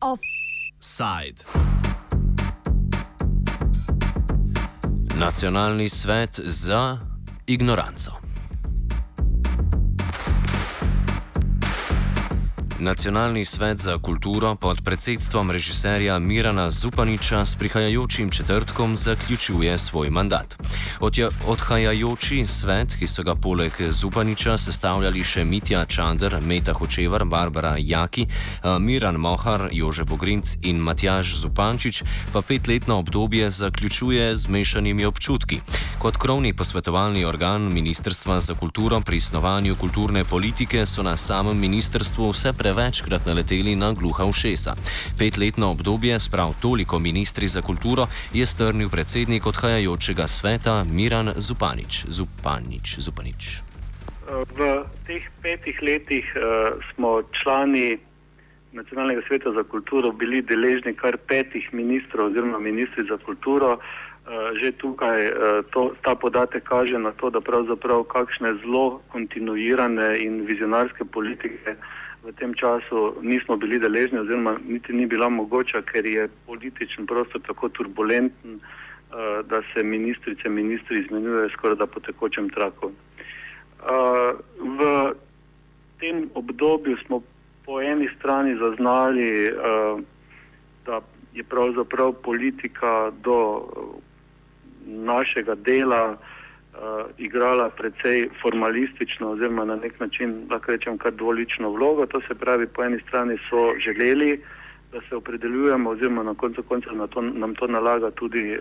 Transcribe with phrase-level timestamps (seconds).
[0.00, 1.44] Offside.
[5.18, 6.98] Nacionalni svet za
[7.46, 8.21] ignoranco.
[12.82, 20.56] Nacionalni svet za kulturo pod predsedstvom režiserja Mirana Zupaniča s prihajajočim četrtkom zaključuje svoj mandat.
[21.46, 28.26] Odhajajoči svet, ki so ga poleg Zupaniča sestavljali še Mitja Čander, Meta Hočevar, Barbara Jaki,
[28.80, 35.60] Miran Mohar, Jože Bogrinc in Matjaž Zupančič, pa petletno obdobje zaključuje z mešanimi občutki.
[35.98, 42.30] Kot krovni posvetovalni organ Ministrstva za kulturo pri snovanju kulturne politike so na samem ministrstvu
[42.30, 44.72] vse prevečkrat naleteli na gluha ušesa.
[45.18, 52.08] Petletno obdobje, sprav toliko ministri za kulturo, je strnil predsednik odhajajočega sveta Miran Zupanič.
[52.08, 53.60] Zupanič, Zupanič.
[54.56, 57.98] V teh petih letih uh, smo člani
[58.72, 63.76] Nacionalnega sveta za kulturo bili deležni kar petih ministrov oziroma ministri za kulturo.
[63.76, 65.34] Uh, že tukaj uh,
[65.76, 71.76] to, ta podatek kaže na to, da pravzaprav kakšne zelo kontinuirane in vizionarske politike
[72.22, 77.42] v tem času nismo bili deležni oziroma niti ni bila mogoča, ker je političen prostor
[77.46, 78.60] tako turbulenten.
[79.12, 82.86] Uh, da se ministrice in ministri izmenjujejo skoraj da po tekočem traku.
[82.86, 85.12] Uh, v
[86.00, 87.20] tem obdobju smo
[87.66, 90.00] po eni strani zaznali, uh,
[90.86, 91.00] da
[91.34, 93.68] je pravzaprav politika do
[94.86, 96.16] našega dela
[96.72, 102.06] uh, igrala precej formalistično oziroma na nek način, lahko rečem, kar dvolično vlogo.
[102.06, 104.46] To se pravi, po eni strani so želeli uh,
[104.92, 108.58] da se opredeljujemo, oziroma na koncu koncev na to, nam to nalaga tudi eh,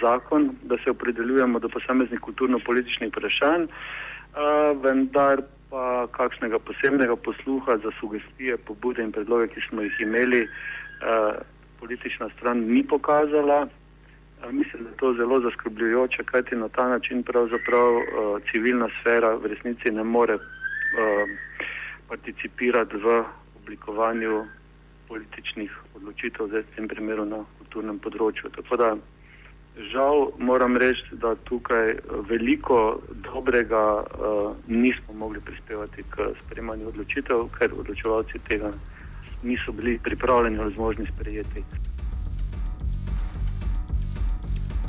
[0.00, 3.68] zakon, da se opredeljujemo do posameznih kulturno-političnih vprašanj, eh,
[4.82, 11.32] vendar pa kakšnega posebnega posluha za sugestije, pobude in predloge, ki smo jih imeli, eh,
[11.80, 13.66] politična stran ni pokazala.
[14.42, 18.04] Eh, mislim, da je to zelo zaskrbljujoče, kajti na ta način pravzaprav eh,
[18.50, 21.26] civilna sfera v resnici ne more eh,
[22.08, 23.24] participirati v
[23.62, 24.44] oblikovanju
[25.08, 28.50] političnih odločitev, zdaj v tem primeru na kulturnem področju.
[28.56, 28.88] Tako da
[29.92, 31.94] žal moram reči, da tukaj
[32.30, 38.70] veliko dobrega uh, nismo mogli prispevati k sprejemanju odločitev, ker odločevalci tega
[39.42, 41.64] niso bili pripravljeni ali zmožni sprejeti.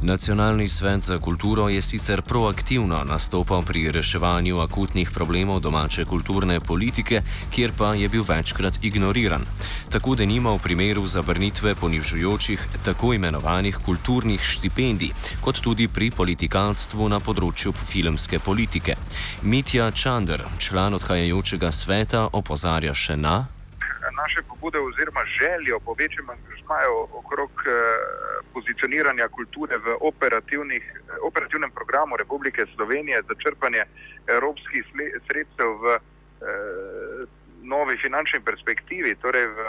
[0.02, 7.22] Nacionalni svet za kulturo je sicer proaktivno nastopal pri reševanju akutnih problemov domače kulturne politike,
[7.52, 9.46] kjer pa je bil večkrat ignoriran.
[9.90, 17.10] Tako da nima v primeru zavrnitve ponižujočih tako imenovanih kulturnih štipendij, kot tudi pri politikalstvu
[17.10, 18.96] na področju filmske politike.
[19.42, 23.46] Mitja Čander, član odhajajočega sveta, opozarja še na
[24.22, 27.72] naše pobude oziroma željo po večjem angažmaju okrog eh,
[28.56, 29.88] pozicioniranja kulture v
[31.28, 33.84] operativnem programu Republike Slovenije za črpanje
[34.28, 34.84] evropskih
[35.28, 36.00] sredstev v eh,
[37.64, 39.60] novi finančni perspektivi, torej v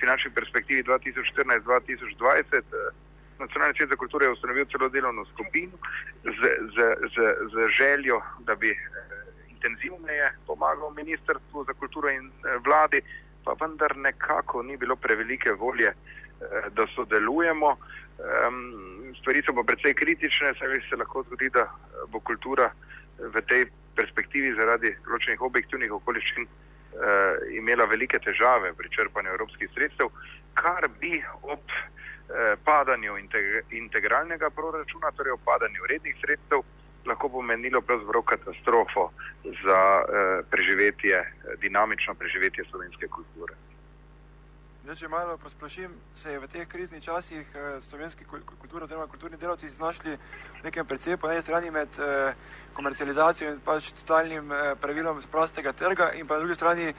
[0.00, 2.62] finančni perspektivi 2014-2020.
[3.38, 5.76] Nacionalni svet za kulturo je ustanovil celo delovno skupino
[6.22, 6.40] z,
[6.74, 6.76] z,
[7.14, 7.16] z,
[7.52, 8.70] z željo, da bi
[9.50, 12.30] intenzivneje pomagal Ministrstvu za kulturo in
[12.66, 13.00] vladi
[13.44, 16.23] pa vendar nekako ni bilo prevelike volje, eh,
[16.76, 17.76] da sodelujemo.
[19.20, 21.66] Stvari so pa precej kritične, saj se lahko zgodi, da
[22.12, 22.70] bo kultura
[23.18, 23.66] v tej
[23.96, 30.10] perspektivi zaradi določenih objektivnih okoliščin eh, imela velike težave pri črpanju evropskih sredstev,
[30.58, 33.18] kar bi ob eh, padanju
[33.82, 36.64] integralnega proračuna, torej ob padanju rednih sredstev,
[37.04, 39.10] lahko pomenilo pravzaprav katastrofo
[39.44, 41.22] za eh, preživetje,
[41.62, 43.58] dinamično preživetje slovenske kulture.
[44.84, 49.38] Zdaj, če malo posplošim, se je v teh kriznih časih eh, slovenski kultur, oziroma kulturni
[49.40, 52.34] delavci znašli v nekem predvsej po eni strani med eh,
[52.76, 56.92] komercializacijo in pač stalnim eh, pravilom prostega trga in pa na drugi strani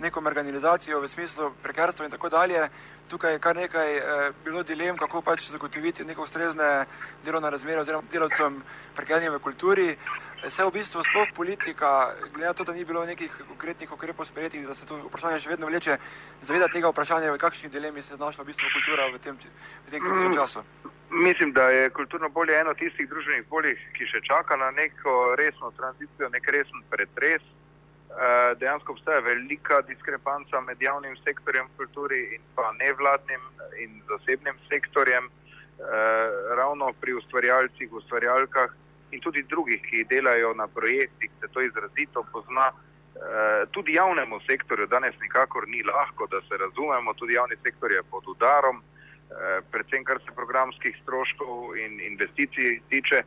[0.00, 2.70] neko organizacijo v smislu prekarstva in tako dalje.
[3.08, 6.86] Tukaj je kar nekaj eh, bilo dilem, kako pač zagotoviti neko ustrezne
[7.24, 8.62] delovne razmere oziroma delavcem
[8.96, 9.96] prekarnje v kulturi.
[10.44, 14.66] Vse v bistvu sploh politika, glede na to, da ni bilo nekih konkretnih ukrepov sprejetih,
[14.68, 15.96] da se to vprašanje še vedno vleče,
[16.44, 19.38] zaveda tega vprašanja, v kakšni dilemi se je znašla v bistvu kultura v tem,
[19.86, 20.64] v tem kratkem mm, času.
[21.10, 25.72] Mislim, da je kulturno bolje eno tistih družbenih bolih, ki še čaka na neko resno
[25.78, 27.42] tranzicijo, nek resen pretres.
[28.16, 33.42] Eh, dejansko obstaja velika diskrepanca med javnim sektorjem v kulturi in pa nevladnim
[33.80, 35.26] in zasebnim sektorjem.
[35.26, 38.72] Eh, ravno pri ustvarjalcih, ustvarjalkah
[39.10, 42.72] in tudi drugih, ki delajo na projektih, se to izrazito pozna.
[43.16, 48.02] Eh, tudi javnemu sektorju danes nikakor ni lahko, da se razumemo, tudi javni sektor je
[48.10, 53.22] pod udarom, eh, predvsem kar se programskih stroškov in investicij tiče,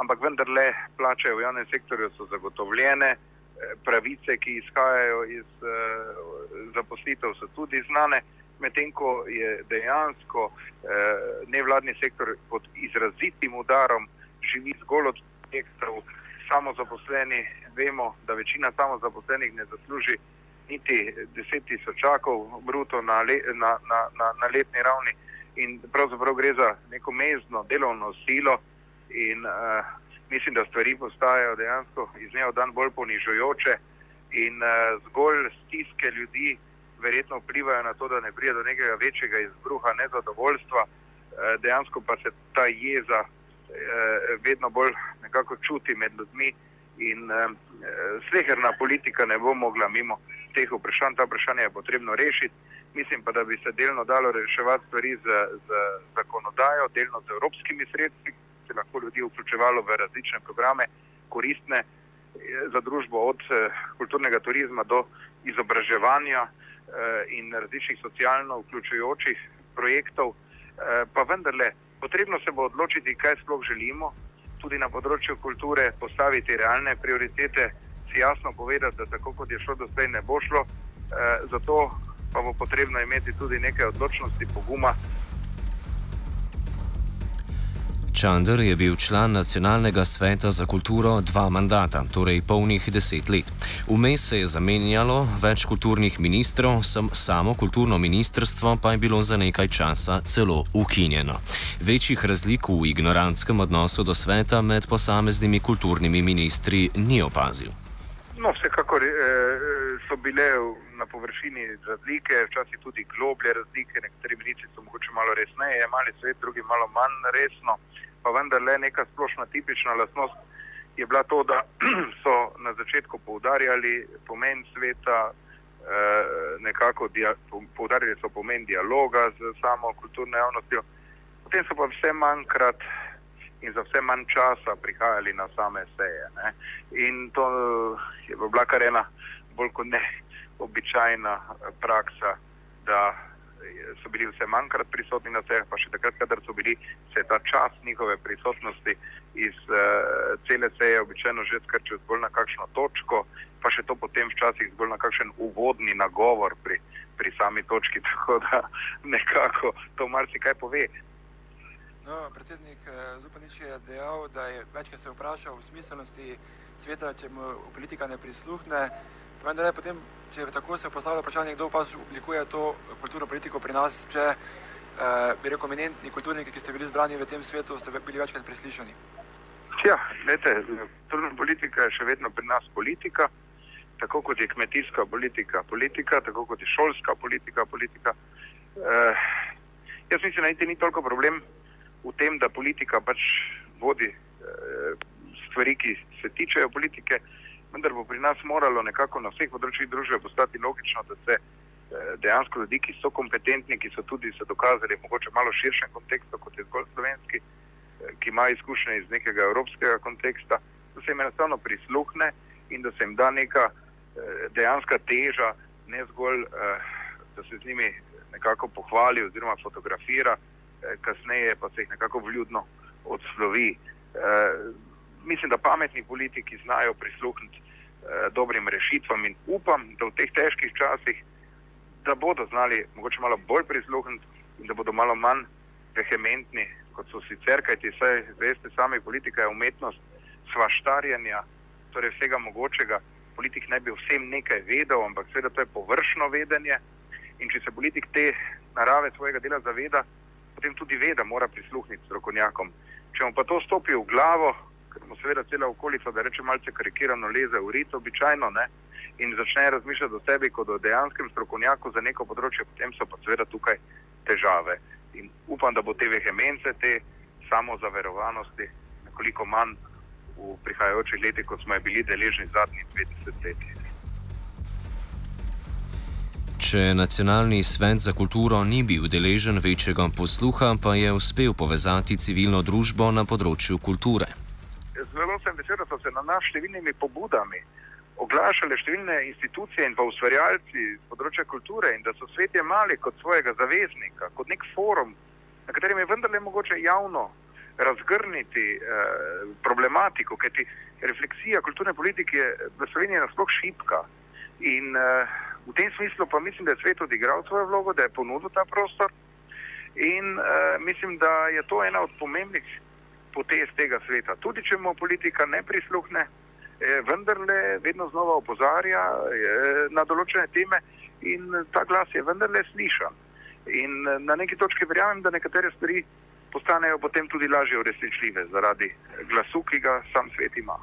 [0.00, 5.48] ampak vendarle plače v javnem sektorju so zagotovljene, eh, pravice, ki izhajajo iz
[6.74, 8.20] zaposlitev, so tudi znane,
[8.60, 10.52] medtem ko je dejansko
[11.46, 14.08] nevladni sektor pod izrazitim udarom,
[14.52, 16.02] živi zgolj od projektov,
[16.48, 17.46] samozaposleni.
[17.76, 20.16] Vemo, da večina samozaposlenih ne zasluži
[20.68, 25.12] niti 10 tisočakov bruto na, le, na, na, na, na letni ravni.
[25.56, 28.58] In pravzaprav gre za neko mezno delovno silo
[29.10, 29.84] in uh,
[30.30, 33.74] mislim, da stvari postajajo dejansko iz dneva v dan bolj ponižujoče.
[34.44, 36.58] In uh, zgolj stiske ljudi
[37.02, 40.90] verjetno vplivajo na to, da ne prije do nekega večjega izbruha nezadovoljstva, uh,
[41.62, 43.24] dejansko pa se ta jeza
[44.44, 44.92] vedno bolj
[45.22, 46.52] nekako čuti med ljudmi
[46.98, 47.50] in uh,
[48.30, 50.18] sleherna politika ne bo mogla mimo
[50.54, 51.16] teh vprašanj.
[51.16, 52.54] Ta vprašanja je potrebno rešiti.
[52.94, 55.26] Mislim pa, da bi se delno dalo reševati stvari z,
[55.66, 55.68] z
[56.16, 58.34] zakonodajo, delno z evropskimi sredstvi,
[58.66, 60.84] se lahko ljudi vključevalo v različne programe,
[61.28, 61.86] koristne eh,
[62.72, 65.04] za družbo od eh, kulturnega turizma do
[65.44, 69.38] izobraževanja eh, in različnih socialno vključujočih
[69.74, 70.34] projektov.
[71.14, 71.68] Pa vendarle,
[72.02, 74.10] potrebno se bo odločiti, kaj sploh želimo,
[74.62, 77.70] tudi na področju kulture postaviti realne prioritete,
[78.10, 80.64] si jasno povedati, da tako kot je šlo do zdaj, ne bo šlo.
[80.66, 81.76] E, zato
[82.32, 84.94] pa bo potrebno imeti tudi nekaj odločnosti, poguma.
[88.22, 93.50] Čander je bil član Nacionalnega sveta za kulturo dva mandata, torej polnih deset let.
[93.90, 99.68] Vmes se je zamenjalo več kulturnih ministrov, samo kulturno ministrstvo pa je bilo za nekaj
[99.68, 101.34] časa celo ukinjeno.
[101.80, 107.74] Večjih razlik v ignorantskem odnosu do sveta med posameznimi kulturnimi ministri ni opazil.
[108.38, 109.10] No, vsekakor eh,
[110.06, 110.46] so bile
[110.94, 116.36] na površini razlike, včasih tudi globlje razlike, nekateri ministri so mogoče malo resneje, mali svet,
[116.40, 117.74] drugi malo manj resno
[118.22, 120.34] pa vendar le neka splošna tipična lastnost
[120.96, 121.62] je bila to, da
[122.22, 126.24] so na začetku poudarjali pomen sveta, eh,
[126.58, 127.08] nekako
[127.76, 130.82] poudarjali so pomen dialoga z samo kulturno javnostjo,
[131.44, 132.76] potem so pa vse manjkrat
[133.62, 136.28] in za vse manj časa prihajali na same seje.
[136.36, 136.52] Ne.
[137.06, 137.44] In to
[138.28, 139.04] je bila kar ena
[139.56, 140.00] bolj kot ne
[140.66, 141.40] običajna
[141.80, 142.36] praksa,
[142.86, 143.14] da
[144.02, 146.76] so bili vse manjkrat prisotni na sejah, pa še takrat, kadar so bili,
[147.12, 148.96] se je ta čas njihove prisotnosti
[149.34, 153.24] iz uh, cele seje običajno že skrčil zgolj na kakšno točko,
[153.62, 156.80] pa še to potem včasih zgolj na kakšen uvodni nagovor pri,
[157.16, 158.62] pri sami točki, tako da
[159.04, 160.86] nekako to marsikaj pove.
[162.02, 166.36] No, predsednik eh, Zupanič je dejal, da je večkrat se vprašal o smiselnosti
[166.82, 168.88] sveta, če mu politika ne prisluhne.
[169.42, 169.96] Vendar je potem,
[170.30, 174.26] če je tako, se postavlja vprašanje, kdo pa oblikuje to kulturno politiko pri nas, če
[174.30, 178.46] eh, bi rekel, eminentni kulturniki, ki ste bili zbrani v tem svetu, ste bili večkrat
[178.46, 178.94] preslišani.
[179.82, 180.62] Ja, gledajte,
[181.10, 183.26] kulturna politika je še vedno pri nas politika,
[183.98, 188.14] tako kot je kmetijska politika politika, tako kot je šolska politika politika.
[188.78, 189.26] Eh,
[190.14, 191.42] jaz mislim, da ni toliko problem
[192.06, 193.18] v tem, da politika pač
[193.82, 195.06] vodi eh,
[195.48, 197.18] stvari, ki se tičejo politike
[197.72, 202.12] vendar bo pri nas moralo nekako na vseh področjih družbe postati logično, da se eh,
[202.24, 206.58] dejansko ljudi, ki so kompetentni, ki so tudi se dokazali mogoče malo širšem kontekstu, kot
[206.58, 210.60] je zgolj slovenski, eh, ki ima izkušnje iz nekega evropskega konteksta,
[210.94, 212.32] da se jim enostavno prisluhne
[212.70, 215.54] in da se jim da neka eh, dejanska teža,
[215.92, 216.46] ne zgolj,
[217.36, 217.88] da se z njimi
[218.32, 220.36] nekako pohvali oziroma fotografira,
[221.04, 222.62] kasneje pa se jih nekako vljudno
[223.04, 223.74] odslovi
[225.24, 230.72] mislim, da pametni politiki znajo prisluhniti eh, dobrim rešitvam in upam, da v teh težkih
[230.80, 231.24] časih,
[232.04, 234.24] da bodo znali mogoče malo bolj prisluhniti
[234.58, 235.44] in da bodo malo manj
[235.96, 238.10] vehementni, kot so sicer, kajti vse,
[238.40, 240.00] veste, sami politika je umetnost
[240.52, 241.42] svaštarjanja,
[241.92, 243.00] torej vsega mogočega.
[243.36, 246.76] Politik naj bi vsem nekaj vedel, ampak seveda to je površno vedenje.
[247.40, 248.32] In če se politik te
[248.76, 250.04] narave svojega dela zaveda,
[250.54, 252.72] potem tudi ve, da mora prisluhniti strokovnjakom.
[253.16, 254.52] Če mu pa to stopi v glavo,
[254.92, 258.66] ker mu seveda cela okolica, da rečem malce karikirano, leze v rit običajno ne?
[259.18, 263.18] in začne razmišljati o sebi kot o dejanskem strokovnjaku za neko področje, potem so pa
[263.24, 263.76] seveda tukaj
[264.26, 264.78] težave.
[265.14, 266.94] In upam, da bo te vehemence, te
[267.50, 268.68] samozaverovanosti
[269.04, 269.76] nekoliko manj
[270.38, 273.68] v prihajajočih letih, kot smo bili deležni zadnjih 20 let.
[276.62, 282.62] Če nacionalni svet za kulturo ni bil deležen večjega posluha, pa je uspel povezati civilno
[282.62, 284.30] družbo na področju kulture.
[285.12, 287.60] Zelo sem vesel, da so se na nas številnimi pobudami
[288.22, 293.16] oglašale številne institucije in pa ustvarjalci z področja kulture in da so svet jemali kot
[293.20, 295.14] svojega zaveznika, kot nek forum,
[295.66, 297.30] na katerem je vendarle mogoče javno
[297.78, 300.66] razgrniti eh, problematiko, kajti
[301.02, 302.44] refleksija kulturne politike
[302.78, 304.02] v Sloveniji je nasploh šipka.
[304.68, 308.14] In eh, v tem smislu pa mislim, da je svet odigral svojo vlogo, da je
[308.14, 309.10] ponudil ta prostor
[309.96, 312.64] in eh, mislim, da je to ena od pomembnih
[313.34, 314.36] potez tega sveta.
[314.40, 320.82] Tudi če mu politika ne prisluhne, eh, vendarle vedno znova opozarja eh, na določene teme
[321.22, 323.14] in ta glas je vendarle slišan.
[323.66, 326.04] In eh, na neki točki verjamem, da nekatere stvari
[326.52, 328.92] postanejo potem tudi lažje uresničljive zaradi
[329.30, 330.76] glasu, ki ga sam svet ima.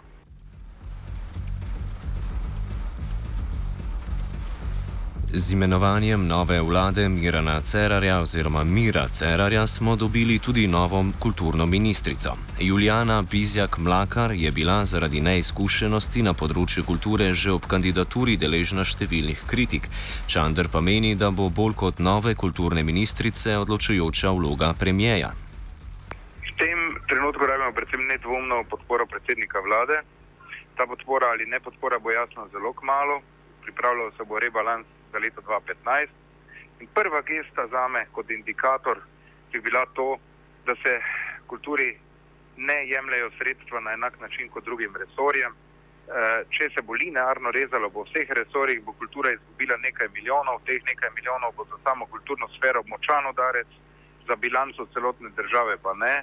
[5.33, 12.33] Z imenovanjem nove vlade Mirana Cerarja oziroma Mira Cerarja smo dobili tudi novo kulturno ministrico.
[12.59, 19.45] Julijana Bizjak Mlakar je bila zaradi neizkušenosti na področju kulture že ob kandidaturi deležna številnih
[19.45, 19.85] kritik.
[20.25, 25.29] Čander pa meni, da bo bolj kot nove kulturne ministrice odločujoča vloga premijeja.
[26.41, 30.01] V tem trenutku rabimo predvsem nedvomno podporo predsednika vlade.
[30.73, 33.21] Ta podpora ali ne podpora bo jasno zelo kmalo.
[33.61, 36.09] Pripravljal se bo rebalans za leto 2015.
[36.79, 39.01] In prva gesta za me kot indikator
[39.51, 40.17] bi bila to,
[40.65, 41.01] da se
[41.47, 41.97] kulturi
[42.57, 45.53] ne jemljajo sredstva na enak način kot drugim resorjem.
[46.09, 50.81] Eh, če se bo linearno rezalo po vseh resorjih, bo kultura izgubila nekaj milijonov, teh
[50.87, 53.67] nekaj milijonov bo za samo kulturno sfero močan udarec,
[54.27, 56.15] za bilanco celotne države pa ne.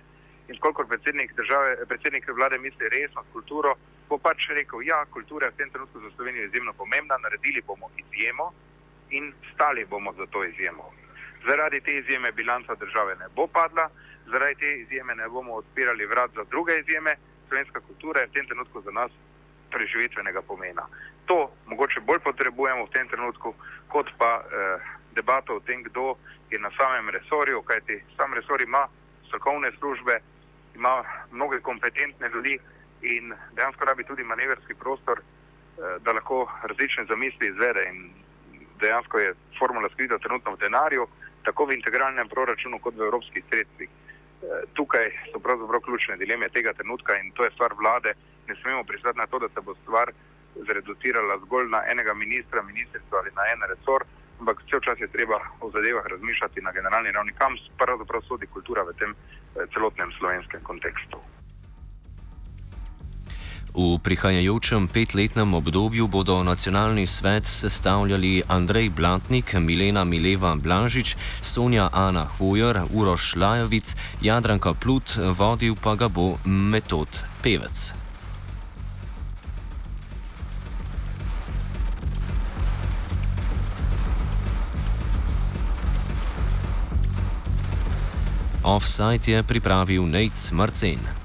[0.49, 3.76] In kolikor predsednik, države, predsednik vlade misli resno s kulturo,
[4.09, 7.90] bo pač rekel, ja, kultura je v tem trenutku za Slovenijo izjemno pomembna, naredili bomo
[8.02, 8.52] izjemo,
[9.11, 10.93] in stali bomo za to izjemo.
[11.49, 13.89] Zaradi te izjeme bilanca države ne bo padla,
[14.27, 17.15] zaradi te izjeme ne bomo odpirali vrat za druge izjeme,
[17.49, 19.11] slovenska kultura je v tem trenutku za nas
[19.71, 20.87] preživitvenega pomena.
[21.27, 23.55] To mogoče bolj potrebujemo v tem trenutku,
[23.89, 24.79] kot pa eh,
[25.15, 26.17] debato o tem, kdo
[26.51, 28.89] je na samem resorju, kajti sam resor ima
[29.27, 30.21] strokovne službe,
[30.75, 32.59] ima mnoge kompetentne ljudi
[33.03, 38.11] in dejansko rabi tudi manevrski prostor, eh, da lahko različne zamisli izvede in
[38.80, 41.06] dejansko je formula skrita trenutno v denarju,
[41.45, 43.88] tako v integralnem proračunu kot v evropskih sredstvih.
[43.88, 48.14] Eh, tukaj so pravzaprav ključne dileme tega trenutka in to je stvar vlade.
[48.49, 50.12] Ne smemo pristati na to, da se bo stvar
[50.68, 54.04] zreducirala zgolj na enega ministra, ministrstva ali na en resor,
[54.40, 58.83] ampak vse čas je treba o zadevah razmišljati na generalni ravni, kam pravzaprav sodi kultura
[58.83, 61.21] v tem eh, celotnem slovenskem kontekstu.
[63.76, 72.25] V prihajajočem petletnem obdobju bodo nacionalni svet sestavljali Andrej Blatnik, Milena Mileva Blažič, Sonja Ana
[72.25, 73.92] Hojer, Uroš Lajovic,
[74.25, 77.92] Jadranka Plut, vodil pa ga bo Metod Pevec.
[88.64, 91.15] Offside je pripravil Nate Marcin.